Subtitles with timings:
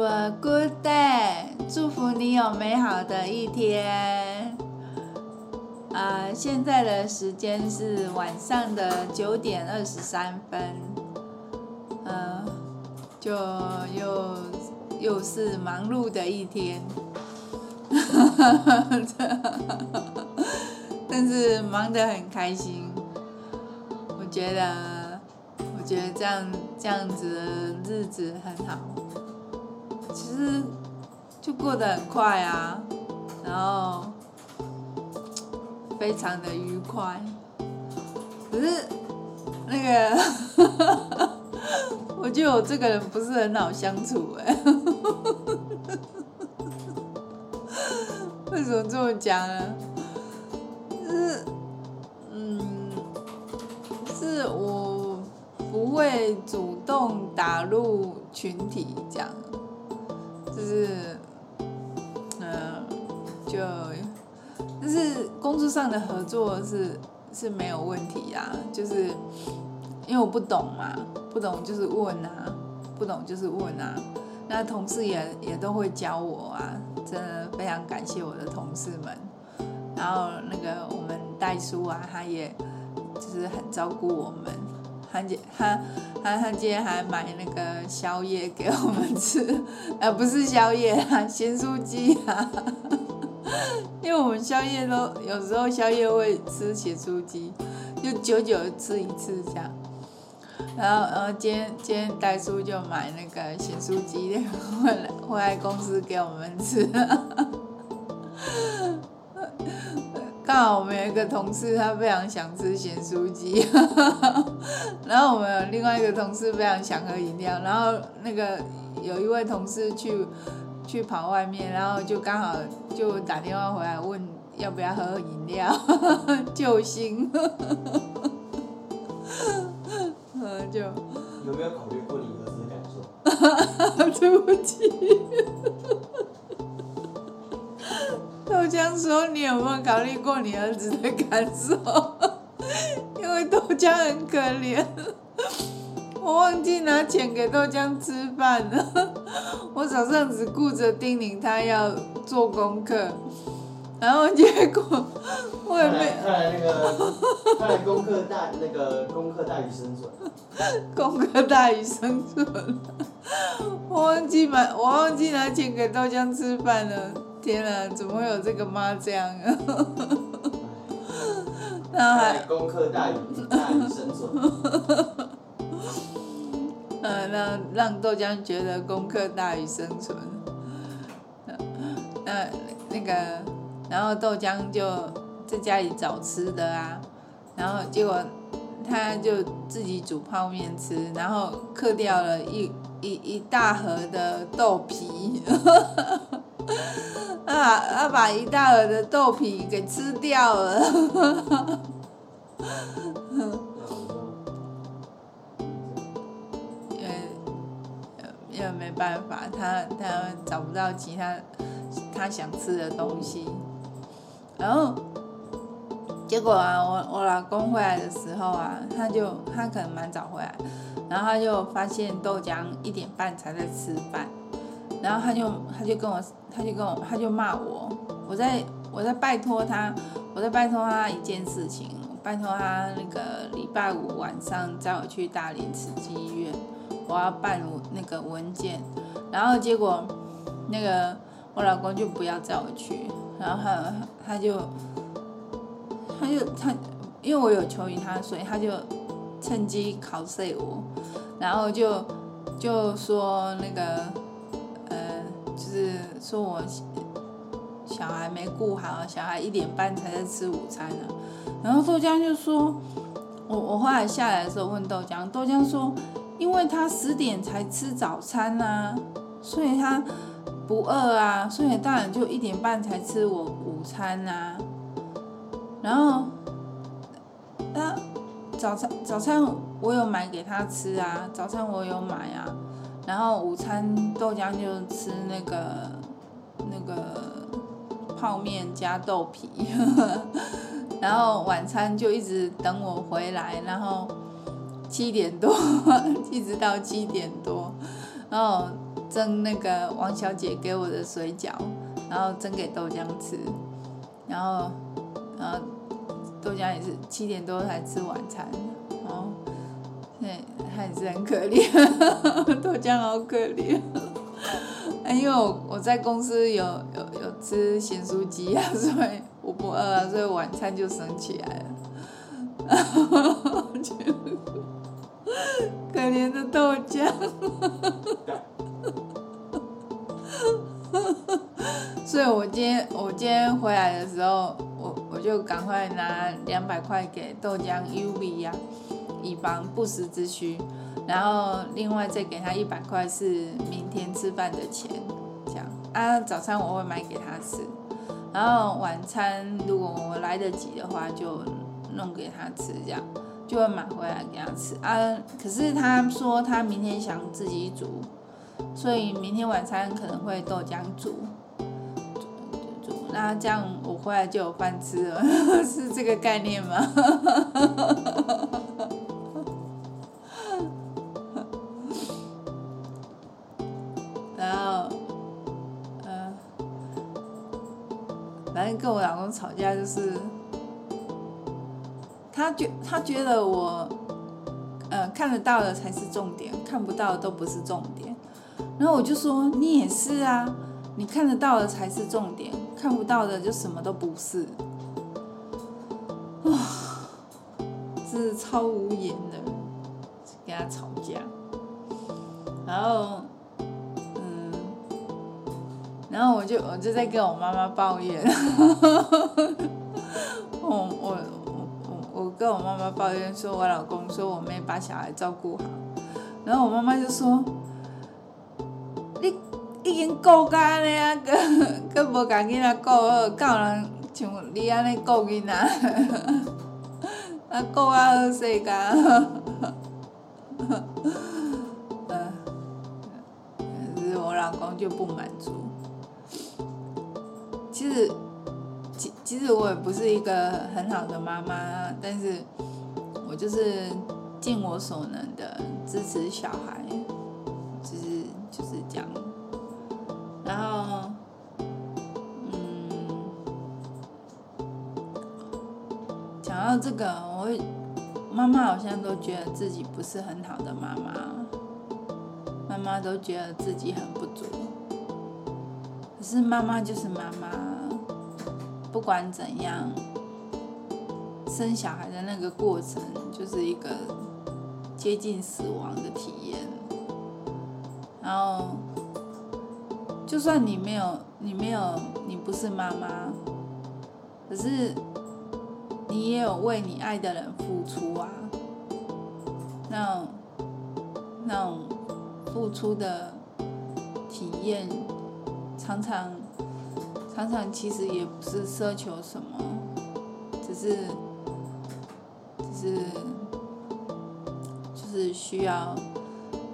[0.00, 4.56] A good day，祝福你有美好的一天。
[5.92, 10.60] 啊、现在的时间是晚上的九点二十三分，
[12.04, 12.46] 嗯、
[13.18, 13.34] 就
[13.92, 14.36] 又
[15.00, 16.80] 又是忙碌的一天，
[21.10, 22.88] 但是忙得很开心。
[24.08, 25.20] 我觉得，
[25.58, 26.46] 我觉得这样
[26.78, 27.42] 这样子的
[27.90, 28.78] 日子很好，
[30.18, 30.62] 其实
[31.40, 32.80] 就过得很快啊，
[33.44, 34.04] 然后。
[35.98, 37.20] 非常的愉快，
[38.52, 38.86] 可是
[39.66, 40.16] 那个，
[42.22, 44.56] 我觉得我这个人不是很好相处哎，
[48.52, 49.74] 为什么这么讲呢？
[51.10, 51.44] 是，
[52.30, 52.60] 嗯，
[54.14, 55.18] 是我
[55.72, 59.28] 不会主动打入群体这样，
[60.58, 61.16] 就是，
[62.40, 62.82] 嗯、呃，
[63.46, 63.58] 就。
[64.80, 66.98] 但是工作上的合作是
[67.32, 69.08] 是没有问题呀，就是
[70.06, 70.96] 因为我不懂嘛，
[71.32, 72.52] 不懂就是问啊，
[72.98, 73.94] 不懂就是问啊。
[74.48, 76.72] 那同事也也都会教我啊，
[77.04, 79.16] 真的非常感谢我的同事们。
[79.94, 82.54] 然后那个我们代书啊，他也
[83.14, 84.52] 就是很照顾我们，
[85.12, 85.22] 他
[85.56, 85.78] 他
[86.22, 89.62] 他他今天还买那个宵夜给我们吃，
[90.00, 92.50] 呃，不是宵夜啊，咸酥鸡啊。
[94.02, 97.52] 因为我们宵夜都有时候宵夜会吃咸酥鸡，
[98.02, 99.70] 就久久吃一次这样。
[100.76, 104.38] 然后，然后今天今天戴叔就买那个咸酥鸡
[104.82, 106.88] 回来回来公司给我们吃。
[110.48, 113.66] 刚好我们有一个同事他非常想吃咸酥鸡，
[115.06, 118.58] 然后我们有另外一个同事非常想喝饮料，然后那个
[119.02, 120.26] 有一位同事去。
[120.86, 122.56] 去跑外面，然后就刚好
[122.94, 124.26] 就打电话回来问
[124.56, 125.70] 要不要喝饮料，
[126.56, 127.30] 救星。
[130.32, 134.18] 嗯，就有没有考虑过你儿子的感受？
[134.18, 134.90] 对不起。
[138.68, 141.74] 豆浆说：“你有没有考虑过你儿子的感受？
[143.18, 144.84] 因为豆浆很可怜。
[146.20, 149.14] ”我忘记拿钱给豆浆吃饭了，
[149.72, 151.90] 我早上只顾着叮咛他要
[152.26, 153.08] 做功课，
[153.98, 155.06] 然后结果
[155.64, 156.12] 我也没。
[156.22, 157.14] 看来那个，
[157.58, 160.12] 看来功课大，那个功课大于生存。
[160.94, 162.78] 功课大于生存。
[163.88, 167.12] 我忘记买，我忘记拿钱给豆浆吃饭了。
[167.40, 169.56] 天啊，怎么会有这个妈这样啊？
[171.92, 173.14] 然后还功课大于
[173.48, 174.30] 大于生存。
[177.00, 180.18] 呃，让让豆浆觉得功课大于生存，
[182.24, 182.50] 那、呃、
[182.90, 183.14] 那个，
[183.88, 184.84] 然后豆浆就
[185.46, 187.00] 在家里找吃的啊，
[187.54, 188.16] 然后结果
[188.86, 192.70] 他就自己煮泡面吃，然后嗑掉了一
[193.00, 195.40] 一一大盒的豆皮，
[197.46, 200.80] 啊，他把一大盒的豆皮给吃掉了。
[208.78, 210.06] 没办法，他他
[210.44, 211.34] 找不到其他
[212.14, 213.46] 他想吃的东西，
[214.58, 214.94] 然后
[216.26, 220.54] 结果啊，我我老公回来的时候啊，他就他可能蛮早回来，
[221.08, 224.28] 然后他就发现豆浆一点半才在吃饭，
[225.02, 226.20] 然后他就他就跟我
[226.50, 227.88] 他就跟我他就骂我，
[228.28, 229.94] 我在我在拜托他，
[230.34, 231.88] 我在拜托他一件事情，
[232.22, 236.52] 拜托他那个礼拜五晚上载我去大林慈济医院。
[237.10, 237.62] 我要办
[237.94, 238.78] 那个文件，
[239.32, 240.04] 然后结果
[240.68, 241.16] 那个
[241.54, 243.00] 我老公就不要载我去，
[243.40, 243.92] 然后他
[244.26, 244.60] 他就
[246.20, 246.70] 他就他，
[247.22, 248.70] 因为我有求于他，所以他就
[249.40, 250.82] 趁机考试我，
[251.38, 252.04] 然后就
[252.60, 254.02] 就说那个，
[255.70, 256.62] 是说我
[257.86, 261.14] 小孩没顾好，小孩一点半才在吃午餐呢，
[261.62, 262.74] 然后豆浆就说，
[263.46, 265.92] 我我后来下来的时候问豆浆，豆浆说。
[266.38, 268.94] 因为他十点才吃早餐、啊，
[269.42, 270.00] 所以他
[270.68, 274.56] 不饿啊，所以当然就一点半才吃我午餐、啊。
[275.82, 276.26] 然后，
[277.74, 277.92] 他
[278.56, 279.44] 早餐早餐
[279.80, 282.46] 我有买给他吃啊，早餐我有买啊。
[283.08, 285.90] 然后午餐豆浆就吃那个
[286.70, 286.94] 那个
[288.20, 289.48] 泡面加豆皮，
[291.00, 294.06] 然后晚餐就一直等我回来，然后。
[294.90, 295.54] 七点多，
[296.32, 297.70] 一直到七点多，
[298.30, 298.68] 然后
[299.10, 301.50] 蒸那个王小姐给我的水饺，
[302.08, 303.38] 然后蒸给豆浆吃，
[304.26, 304.70] 然后
[305.38, 305.58] 然后
[306.40, 308.48] 豆浆也是七点多才吃晚餐，
[309.06, 309.24] 然后
[310.20, 310.40] 对，
[310.74, 311.70] 他也是很可怜，
[312.60, 313.80] 豆浆好可怜。
[315.10, 321.64] 因为我我在公司有有有吃咸酥鸡啊，所以我不饿啊，所以晚餐就省起来了。
[325.92, 327.10] 可怜的豆浆。
[332.04, 338.52] 所以我今天我今天回来的时候，我我就赶快拿两百块给豆浆 U V 呀，
[339.22, 340.58] 以防不时之需。
[341.06, 344.90] 然后另外再给他一百块是明天吃饭的钱，
[345.46, 347.62] 这样啊，早餐我会买给他吃，
[348.30, 351.42] 然后晚餐如果我来得及的话就
[351.94, 353.00] 弄给他吃，这样
[353.46, 355.18] 就会买回来给他吃啊。
[355.42, 358.02] 可是他说他明天想自己煮，
[358.74, 361.14] 所以明天晚餐可能会豆浆煮，
[362.86, 365.22] 煮，那这样我回来就有饭吃了，
[365.64, 366.76] 是这个概念吗？
[379.30, 380.12] 吵架就是，
[382.32, 383.88] 他觉他觉得我，
[384.90, 388.14] 呃，看得到的才是重点，看不到的都不是重点。
[388.78, 390.48] 然后我就说你也是啊，
[390.96, 394.46] 你看得到的才是重点，看不到的就什么都不是。
[396.44, 396.58] 哇，
[398.10, 399.38] 这是超无言的，
[400.46, 401.20] 跟他吵架，
[402.66, 403.22] 然后。
[406.18, 408.20] 然后我就我就在跟我妈妈抱怨，
[410.60, 411.16] 我我
[411.46, 415.62] 我我跟我妈妈抱怨说，我老公说我没把小孩照顾好，
[416.44, 417.44] 然后我妈妈就说，
[419.22, 419.32] 你
[419.84, 421.32] 已经顾家了呀，个
[421.94, 425.52] 个无把囡仔顾好，教人像你安尼顾囡仔，
[427.48, 428.72] 啊顾啊好势个，
[430.58, 430.74] 嗯，
[433.94, 435.67] 可是我老公就不满足。
[437.78, 438.10] 其实，
[438.96, 442.42] 其其实我也不是一个很好的妈妈，但是
[443.28, 443.84] 我就是
[444.40, 446.84] 尽我所能的支持小孩，
[447.80, 449.06] 就是就是这样。
[450.44, 451.08] 然后，
[452.50, 452.88] 嗯，
[456.42, 457.46] 讲到这个，我
[458.32, 461.12] 妈妈好像都觉得自己不是很好的妈妈，
[462.68, 464.46] 妈妈都觉得自己很不足。
[466.28, 467.48] 是妈妈就是妈妈，
[468.92, 469.90] 不管怎样，
[471.46, 473.02] 生小孩的那个过程
[473.32, 473.88] 就是一个
[474.94, 476.58] 接近死亡的体验。
[478.20, 478.76] 然后，
[480.26, 481.80] 就算你没有，你没有，
[482.26, 483.32] 你不是妈妈，
[484.50, 484.94] 可是
[486.10, 488.28] 你也有为你爱的人付出啊。
[489.88, 490.22] 那，
[491.46, 491.78] 那种
[492.52, 493.32] 付出的
[494.28, 494.86] 体验。
[495.88, 496.30] 常常，
[497.34, 499.58] 常常其实也不是奢求什么，
[500.62, 500.98] 只是，
[502.74, 503.04] 只是，
[504.94, 505.96] 就是需要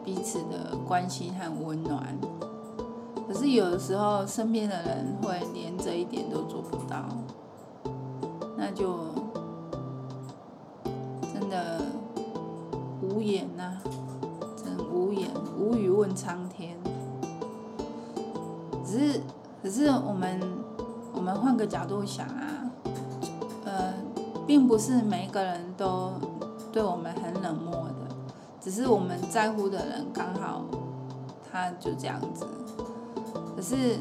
[0.05, 2.19] 彼此的关心和温暖。
[3.29, 7.05] 可是有的时候，身边的人会连这一点都做不到，
[8.57, 8.99] 那就
[21.75, 22.71] 角度想啊，
[23.65, 23.93] 呃，
[24.47, 26.13] 并不是每一个人都
[26.73, 28.15] 对我们很冷漠的，
[28.61, 30.65] 只是我们在乎的人刚好
[31.51, 32.47] 他就这样子。
[33.57, 33.99] 可是，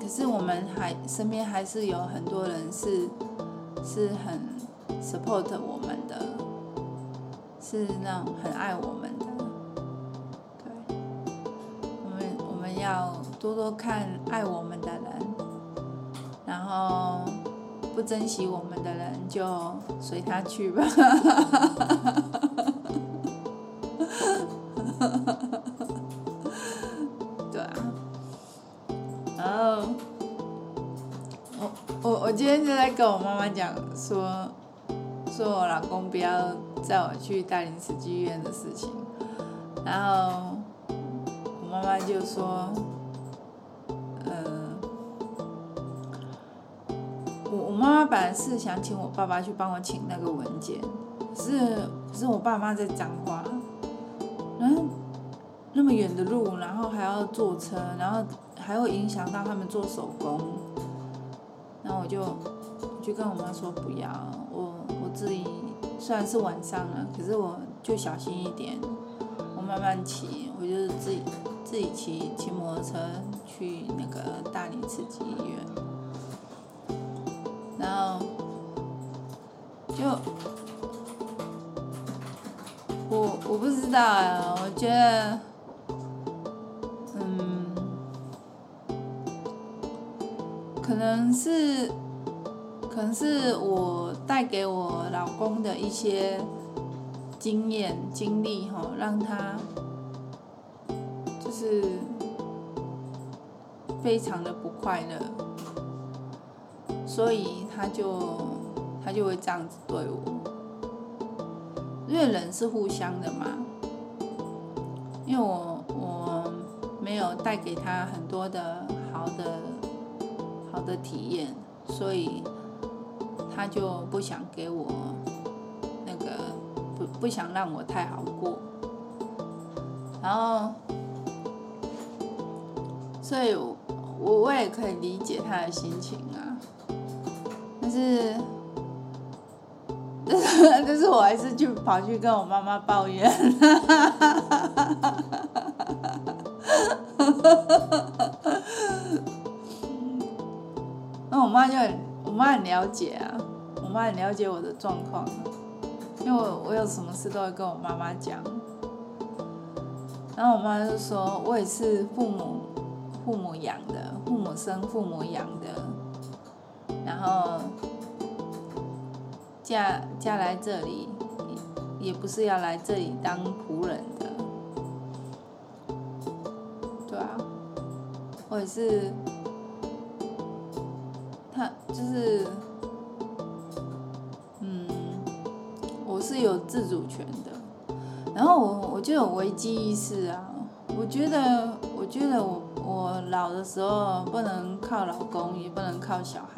[0.00, 3.08] 可是我们还身边还是有很多人是
[3.84, 4.40] 是很
[5.00, 6.26] support 我们的，
[7.62, 9.26] 是那种很爱我们的。
[10.64, 10.96] 对，
[12.04, 15.27] 我们我们要多多看爱我们的人，
[16.68, 17.20] 后
[17.94, 19.44] 不珍惜我们的人就
[20.00, 20.84] 随他去吧。
[27.50, 27.72] 对啊，
[29.36, 29.88] 然后
[31.58, 31.70] 我
[32.02, 34.48] 我我今天就在跟我妈妈讲说，
[35.30, 38.90] 说我老公不要载我去大林慈济医院的事情，
[39.84, 40.56] 然后
[40.88, 40.88] 我。
[41.70, 42.72] 妈妈就说
[47.78, 50.80] ：“妈妈本来是想请我爸爸去帮我请那个文件，
[51.32, 51.76] 可是
[52.10, 53.44] 可是我爸妈在讲话，
[54.58, 54.82] 然后
[55.72, 58.24] 那么远的路，然后还要坐车，然后
[58.58, 60.40] 还会影响到他们做手工。
[61.84, 64.10] 然后我就我就跟我妈说不要，
[64.52, 65.46] 我我自己
[66.00, 68.76] 虽然是晚上了，可是我就小心一点，
[69.56, 71.22] 我慢慢骑，我就是自己
[71.64, 72.98] 自己骑骑摩托车
[73.46, 75.64] 去那个大理慈济医院，
[77.78, 78.18] 然后
[79.96, 80.04] 就
[83.10, 85.38] 我我不知道啊，我觉得。
[87.14, 87.66] 嗯
[90.82, 91.90] 可能是，
[92.90, 96.40] 可能是我带给我老公的一些
[97.38, 99.54] 经验经历哈，让他
[101.44, 101.84] 就是
[104.02, 105.47] 非常的不快乐，
[107.18, 108.38] 所以他就
[109.04, 110.22] 他就会这样子对我，
[112.06, 113.46] 因为人是互相的嘛，
[115.26, 116.44] 因为我我
[117.02, 119.58] 没有带给他很多的好的
[120.70, 120.78] 好。
[120.82, 121.48] 的体验，
[121.88, 122.42] 所以
[123.54, 124.86] 他就不想给我
[126.06, 126.30] 那个
[126.96, 128.56] 不不想让我太好过，
[130.22, 130.72] 然后，
[133.20, 133.76] 所以我
[134.18, 136.47] 我也可以理解他的心情啊，
[137.88, 138.34] 但是，
[140.86, 143.32] 但是我还是去跑去跟我妈妈抱怨。
[151.30, 153.32] 那我妈就很，我妈很了解啊，
[153.82, 155.24] 我妈很了解我的状况，
[156.22, 158.44] 因为我我有什么事都会跟我妈妈讲。
[160.36, 162.60] 然后我妈就说，我也是父母
[163.24, 165.68] 父母养的，父母生父母养的，
[167.08, 167.58] 然后
[169.62, 171.08] 嫁嫁来这里，
[171.98, 174.26] 也不是要来这里当仆人的，
[177.08, 177.30] 对啊，
[178.50, 179.10] 我也是。
[181.50, 182.46] 他就是，
[184.60, 184.86] 嗯，
[186.06, 187.50] 我是有自主权的，
[188.34, 190.44] 然后我我就有危机意识啊。
[190.96, 196.57] 我觉得，我觉得我我老的时候不能靠老公，也不能靠小孩，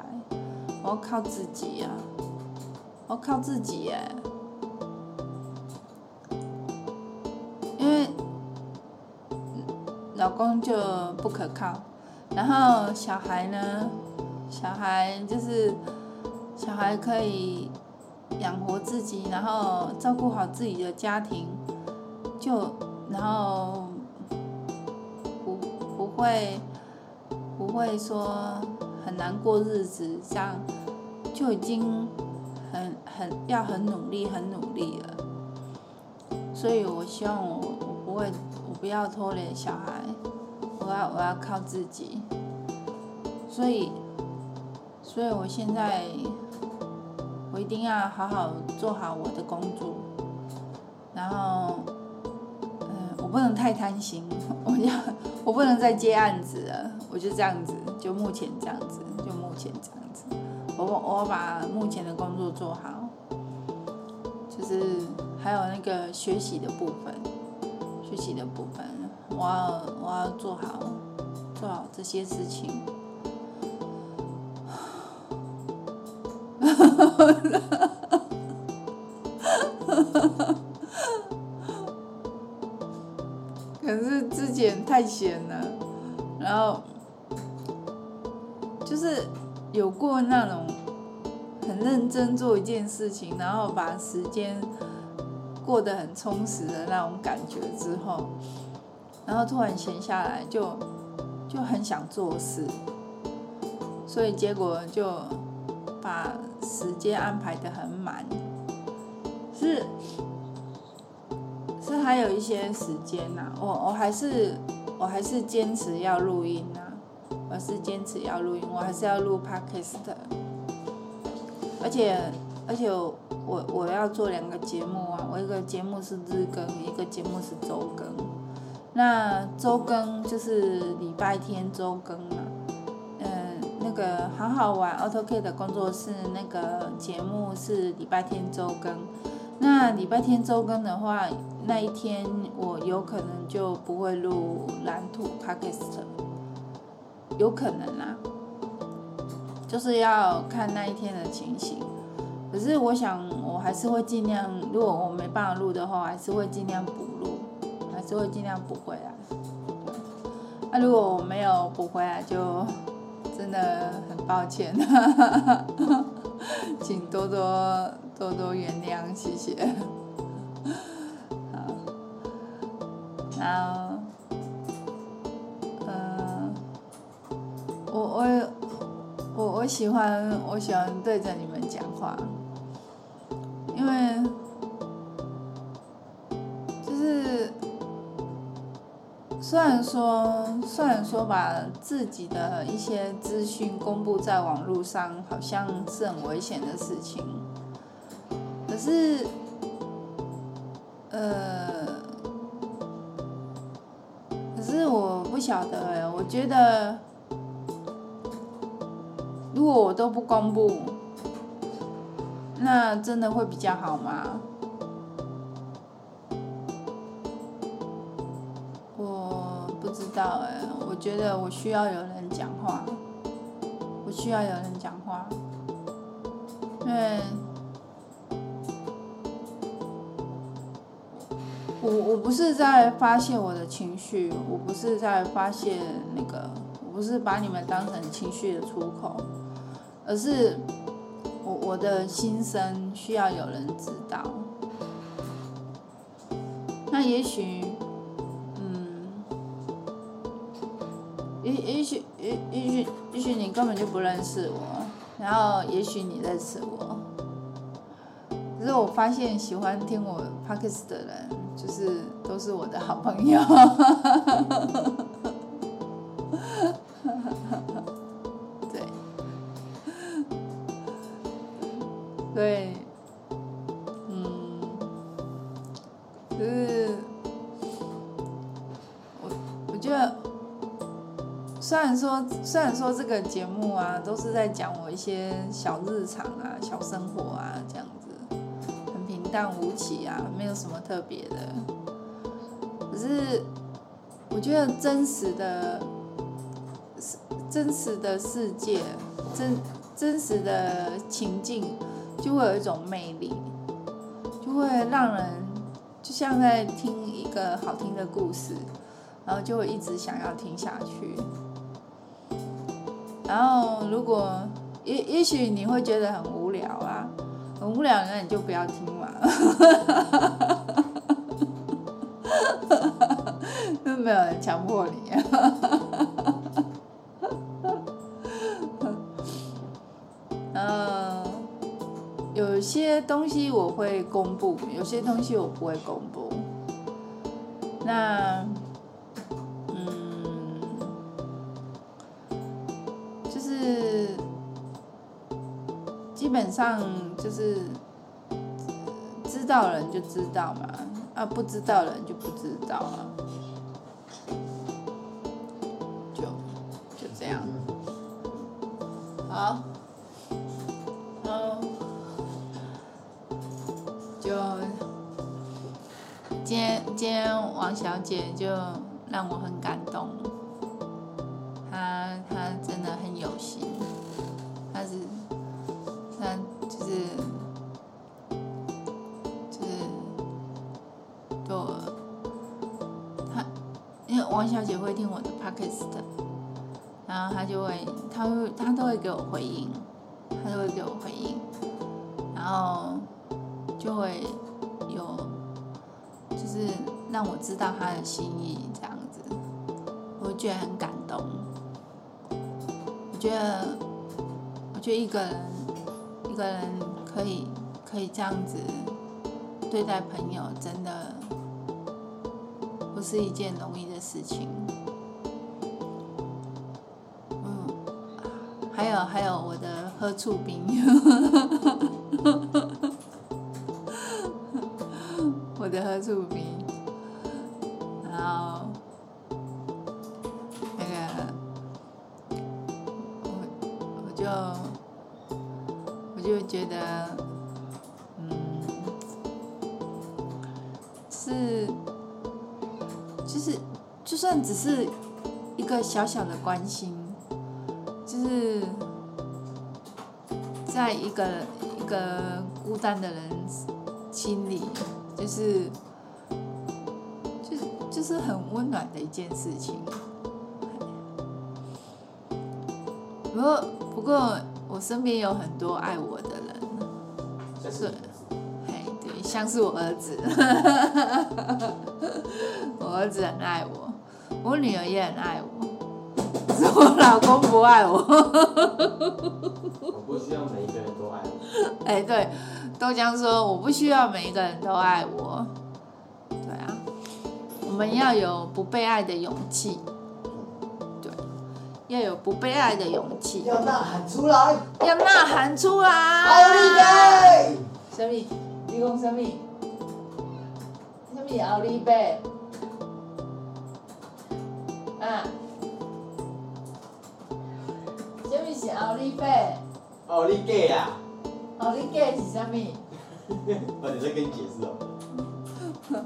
[0.91, 1.89] 我靠自己呀，
[3.07, 4.13] 我靠自己耶，
[7.79, 8.09] 因为
[10.17, 10.75] 老公就
[11.19, 11.81] 不可靠，
[12.35, 13.89] 然后小孩呢？
[14.49, 15.73] 小孩就是
[16.57, 17.71] 小孩可以
[18.41, 21.47] 养活自己，然后照顾好自己的家庭，
[22.41, 22.75] 就
[23.09, 23.87] 然后
[25.45, 25.57] 不
[25.97, 26.61] 不会
[27.57, 28.61] 不会说
[29.07, 30.57] 很难过日子，这样
[31.41, 32.07] 就已经
[32.71, 35.17] 很很要很努力很努力了。
[36.53, 38.31] 所以我希望我我不会
[38.69, 40.03] 我不要拖累小孩，
[40.81, 42.21] 我要我要靠自己，
[43.49, 43.91] 所以。
[45.03, 46.05] 所以，我现在
[47.53, 49.97] 我一定要好好做好我的工作，
[51.13, 51.81] 然后，
[52.83, 54.23] 嗯，我不能太贪心，
[54.65, 54.95] 我要
[55.45, 60.10] 我不能再接案子了，我就这样子，就目前这样子，就目前这样，
[60.81, 63.09] 我我把目前的工作做好，
[64.49, 64.81] 就是
[65.39, 67.15] 还有那个学习的部分，
[68.03, 68.85] 学习的部分，
[69.31, 70.91] 我要我要做好
[71.55, 72.83] 做好这些事情。
[83.83, 85.67] 可是之前太闲了，
[86.39, 86.81] 然后
[88.85, 89.27] 就是
[89.73, 90.67] 有过那种
[92.11, 94.61] 真做一件事情，然后把时间
[95.65, 98.27] 过得很充实的那种感觉之后，
[99.25, 100.77] 然后突然闲下来就
[101.49, 102.67] 就很想做事，
[104.07, 105.11] 所以结果就
[106.03, 106.33] 把。
[106.63, 108.25] 时间安排得很满，
[109.59, 109.83] 是
[111.83, 114.55] 是还有一些时间呐、啊，我我还是
[114.99, 116.93] 我还是坚持要录音呐、啊，
[117.51, 120.15] 我是坚持要录音，我还是要录 podcast，
[121.83, 122.19] 而且
[122.67, 128.07] 而且我我要做两个节目啊，我一个节目是日更，一个节目是周更，
[128.93, 132.37] 那周更就是礼拜天周更嘛。
[133.21, 138.97] 嗯那个好好玩 AutoCAD 的工作室那个节目是礼拜天周更，
[139.59, 141.27] 那礼拜天周更的话，
[141.67, 142.25] 那一天
[142.57, 146.05] 我有可能就不会录蓝图 Podcast，
[147.39, 148.17] 有可能啊，
[149.71, 151.79] 就是要看那一天的情形。
[152.51, 157.39] 可是我想我还是会尽量，如果我没办法录的话，还是会尽量补录，
[157.95, 159.15] 还是会尽量补回来。
[160.73, 162.67] 那、如果我没有补回来，就
[163.39, 164.75] 真的很抱歉，
[166.83, 169.73] 请多多多多原谅，谢谢。
[173.39, 173.90] 好，
[179.71, 182.17] 喜欢我喜欢对着你们讲话，
[183.77, 184.29] 因为
[186.85, 187.53] 就是。
[189.41, 197.25] 虽然说，虽然说把自己的一些资讯公布在网络上，好像是很危险的事情，
[198.69, 199.27] 可是，
[201.11, 201.87] 呃，
[204.57, 206.97] 可是我不晓得哎，我觉得，
[209.61, 210.73] 如果我都不公布，
[212.61, 214.41] 那真的会比较好吗？
[218.97, 222.87] 我不知道哎，我觉得我需要有人讲话，
[224.07, 225.27] 我需要有人讲话，
[226.87, 227.21] 因为
[231.83, 235.77] 我我不是在发泄我的情绪，我不是在发泄
[236.17, 236.49] 那个，
[236.89, 239.10] 我不是把你们当成情绪的出口，
[240.11, 240.59] 而是
[241.45, 244.21] 我我的心声需要有人知道，
[246.91, 247.65] 那也许。
[248.57, 249.09] 嗯
[251.45, 254.61] 也也许也也许也许你根本就不认识我，
[255.17, 256.97] 然后也许你认识我，
[258.59, 263.41] 可是我发现喜欢听我 Podcast 的人，就是都是我的好朋友。
[282.51, 288.09] 虽然说这个节目啊，都是在讲我一些小日常啊、小生活啊这样子，
[288.93, 291.37] 很平淡无奇啊，没有什么特别的。
[292.91, 293.41] 可是，
[294.31, 295.81] 我觉得真实的、
[297.49, 298.81] 真实的世界、
[299.33, 299.57] 真
[299.95, 301.77] 真实的情境，
[302.21, 303.33] 就会有一种魅力，
[304.45, 305.25] 就会让人
[306.03, 308.57] 就像在听一个好听的故事，
[309.25, 311.15] 然后就会一直想要听下去。
[313.31, 314.29] 然后，如果
[314.85, 317.07] 也也许你会觉得很无聊啊，
[317.61, 319.07] 很无聊，那你就不要听嘛，
[323.85, 325.23] 又 没有人强迫你啊。
[330.55, 331.23] 嗯，
[332.35, 336.29] 有些东西我会公布，有些东西我不会公布。
[337.85, 338.45] 那。
[346.31, 346.81] 基本上
[347.19, 347.59] 就是
[349.25, 350.69] 知道人就知道嘛，
[351.13, 353.07] 啊，不知道人就不知道了，
[356.15, 356.23] 就
[356.97, 357.43] 就这样。
[359.29, 359.59] 好，
[361.25, 361.61] 嗯，
[364.21, 364.31] 就
[366.45, 368.47] 今天今天王小姐就
[369.09, 370.09] 让我很感动，
[384.31, 385.87] 王小姐会听我的 podcast，
[387.07, 389.69] 然后她就会，她会，她都会给我回应，
[390.43, 391.37] 她都会给我回应，
[392.35, 392.93] 然后
[393.77, 394.23] 就会
[394.89, 395.17] 有，
[396.31, 396.69] 就是
[397.11, 399.21] 让我知道她的心意这样子，
[400.23, 401.21] 我觉得很感动。
[402.31, 403.77] 我觉得，
[404.73, 405.35] 我觉得一个人，
[406.31, 406.63] 一个人
[407.05, 407.49] 可以
[407.85, 408.59] 可以这样子
[409.71, 411.20] 对待朋友，真的。
[413.01, 414.47] 不是一件容易的事情。
[417.31, 417.67] 嗯，
[418.71, 420.63] 还有还有我的喝醋兵，
[425.59, 426.45] 我的喝醋兵，
[428.05, 428.67] 然后
[430.77, 430.93] 那个
[433.25, 433.31] 我
[434.05, 434.27] 我就
[436.17, 437.17] 我就觉得，
[444.31, 444.87] 就算只是
[445.57, 446.97] 一个小小的关心，
[448.07, 448.63] 就是
[450.65, 451.27] 在一个
[451.77, 453.29] 一个孤单的人
[454.13, 454.63] 心里，
[455.17, 455.69] 就是，
[457.43, 459.81] 就是，就是很温暖的一件事情。
[463.35, 463.65] 不过，
[463.97, 464.39] 不过
[464.69, 466.55] 我身边有很多爱我的人，
[467.69, 467.93] 是，
[468.69, 470.17] 哎，对，像是我儿子，
[472.79, 473.93] 我儿子很爱我，
[474.43, 475.49] 我女儿也很爱我，
[476.49, 477.99] 可 是我老公不爱我。
[477.99, 478.05] 我
[480.07, 481.31] 不需要每一个人都爱我。
[481.87, 482.29] 哎，对，
[482.79, 485.47] 豆浆说我不需要每一个人都爱我。
[486.29, 486.77] 对啊，
[487.67, 489.79] 我们要有不被爱的勇气。
[491.89, 494.55] 要有不被爱的勇气，要呐喊出来，
[494.87, 495.91] 要呐喊出来。
[495.91, 497.57] 奥利给！
[497.97, 498.13] 什么？
[498.69, 499.21] 你讲什么？
[501.13, 502.21] 什么奥利贝？
[505.11, 505.25] 啊？
[508.31, 509.25] 什么是奥利贝？
[510.07, 510.91] 奥利给啊！
[511.59, 512.57] 奥利给是什么？
[513.83, 514.77] 我在跟你解释哦。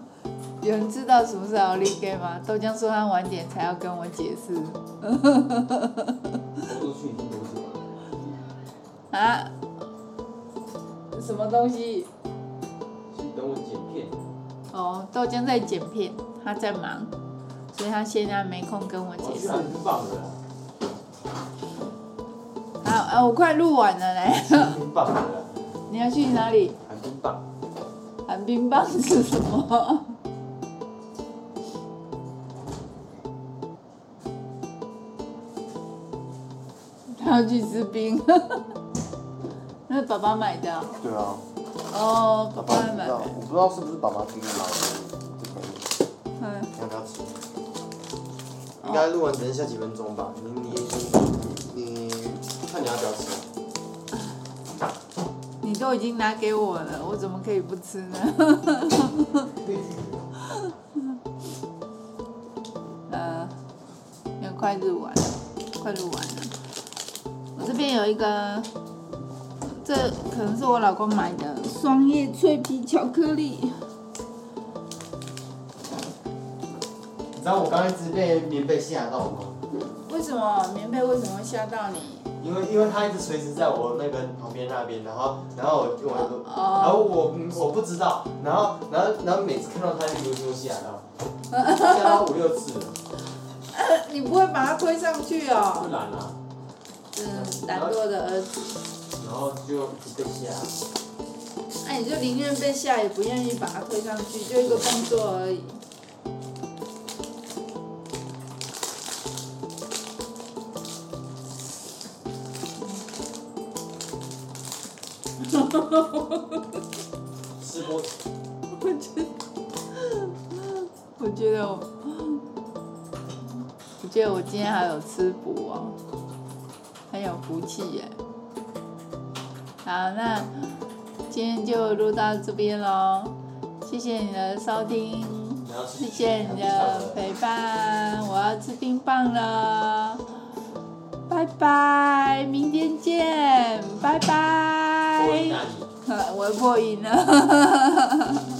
[0.62, 2.40] 有人知道什么是奥利给吗？
[2.46, 4.54] 豆浆说他晚点才要跟我解释。
[9.12, 9.44] 啊？
[11.20, 12.06] 什么东西？
[13.36, 14.06] 等我剪片。
[14.72, 16.12] 哦，豆浆在剪片，
[16.42, 17.06] 他在忙，
[17.76, 19.48] 所以他现在没空跟我解释。
[19.50, 20.10] 很棒的。
[22.84, 24.32] 好，啊，我快录完了嘞。
[24.48, 25.20] 冰棒的。
[25.90, 26.72] 你要去哪里？
[26.88, 27.42] 寒冰棒。
[28.26, 30.04] 寒冰棒是什么？
[37.18, 38.20] 他要去吃冰，
[39.88, 40.80] 那是爸爸买的。
[41.02, 41.34] 对啊。
[41.94, 43.16] 哦，爸爸买的。
[43.16, 44.74] 我不知道是不是爸爸给你买的。
[46.42, 46.46] 嗯。
[46.80, 47.20] 要不要吃？
[48.94, 50.28] 应该录完只剩下几分钟吧？
[50.40, 50.70] 你你
[51.74, 52.12] 你，你
[52.70, 53.26] 看你要不要吃？
[55.62, 58.16] 你都已经拿给我了，我怎么可以不吃呢？
[63.10, 63.48] 呃，
[64.40, 65.22] 要快录完了，
[65.82, 66.28] 快录完了。
[67.58, 68.62] 我这边有一个，
[69.84, 69.92] 这
[70.30, 73.72] 可能是我老公买的双叶脆皮巧克力。
[77.44, 79.40] 知道我刚刚一直被棉被吓到吗？
[80.10, 81.98] 为什么棉被为什么会吓到你？
[82.42, 86.10] 因为因为它一直垂直在我那个旁边那边，然后然后我我、
[86.46, 91.04] 哦、然后我我不知道，然后然后然后每次看到它就就吓到，
[91.76, 92.86] 吓到五六次了。
[94.10, 95.82] 你不会把它推上去哦？
[95.84, 96.32] 不然啊。
[97.18, 98.58] 嗯，懒惰的儿子。
[99.26, 100.48] 然后就被吓。
[101.86, 105.60] 哎，你就宁愿被吓，也不愿意把它推上去，就一个动作而已。
[117.62, 118.00] 吃播。
[118.80, 119.24] 我觉得，
[121.18, 121.80] 我觉得我，
[124.02, 125.92] 我觉得我今天还有吃补哦。
[127.10, 128.02] 很有福气耶！
[129.84, 130.42] 好，那
[131.30, 133.22] 今天就录到这边喽，
[133.88, 135.24] 谢谢你的收听，
[135.86, 140.18] 谢谢你的陪伴，我要吃冰棒了，
[141.28, 144.83] 拜拜，明天见，拜拜。
[145.22, 145.84] 破音啊你！
[146.36, 148.42] 我破音了。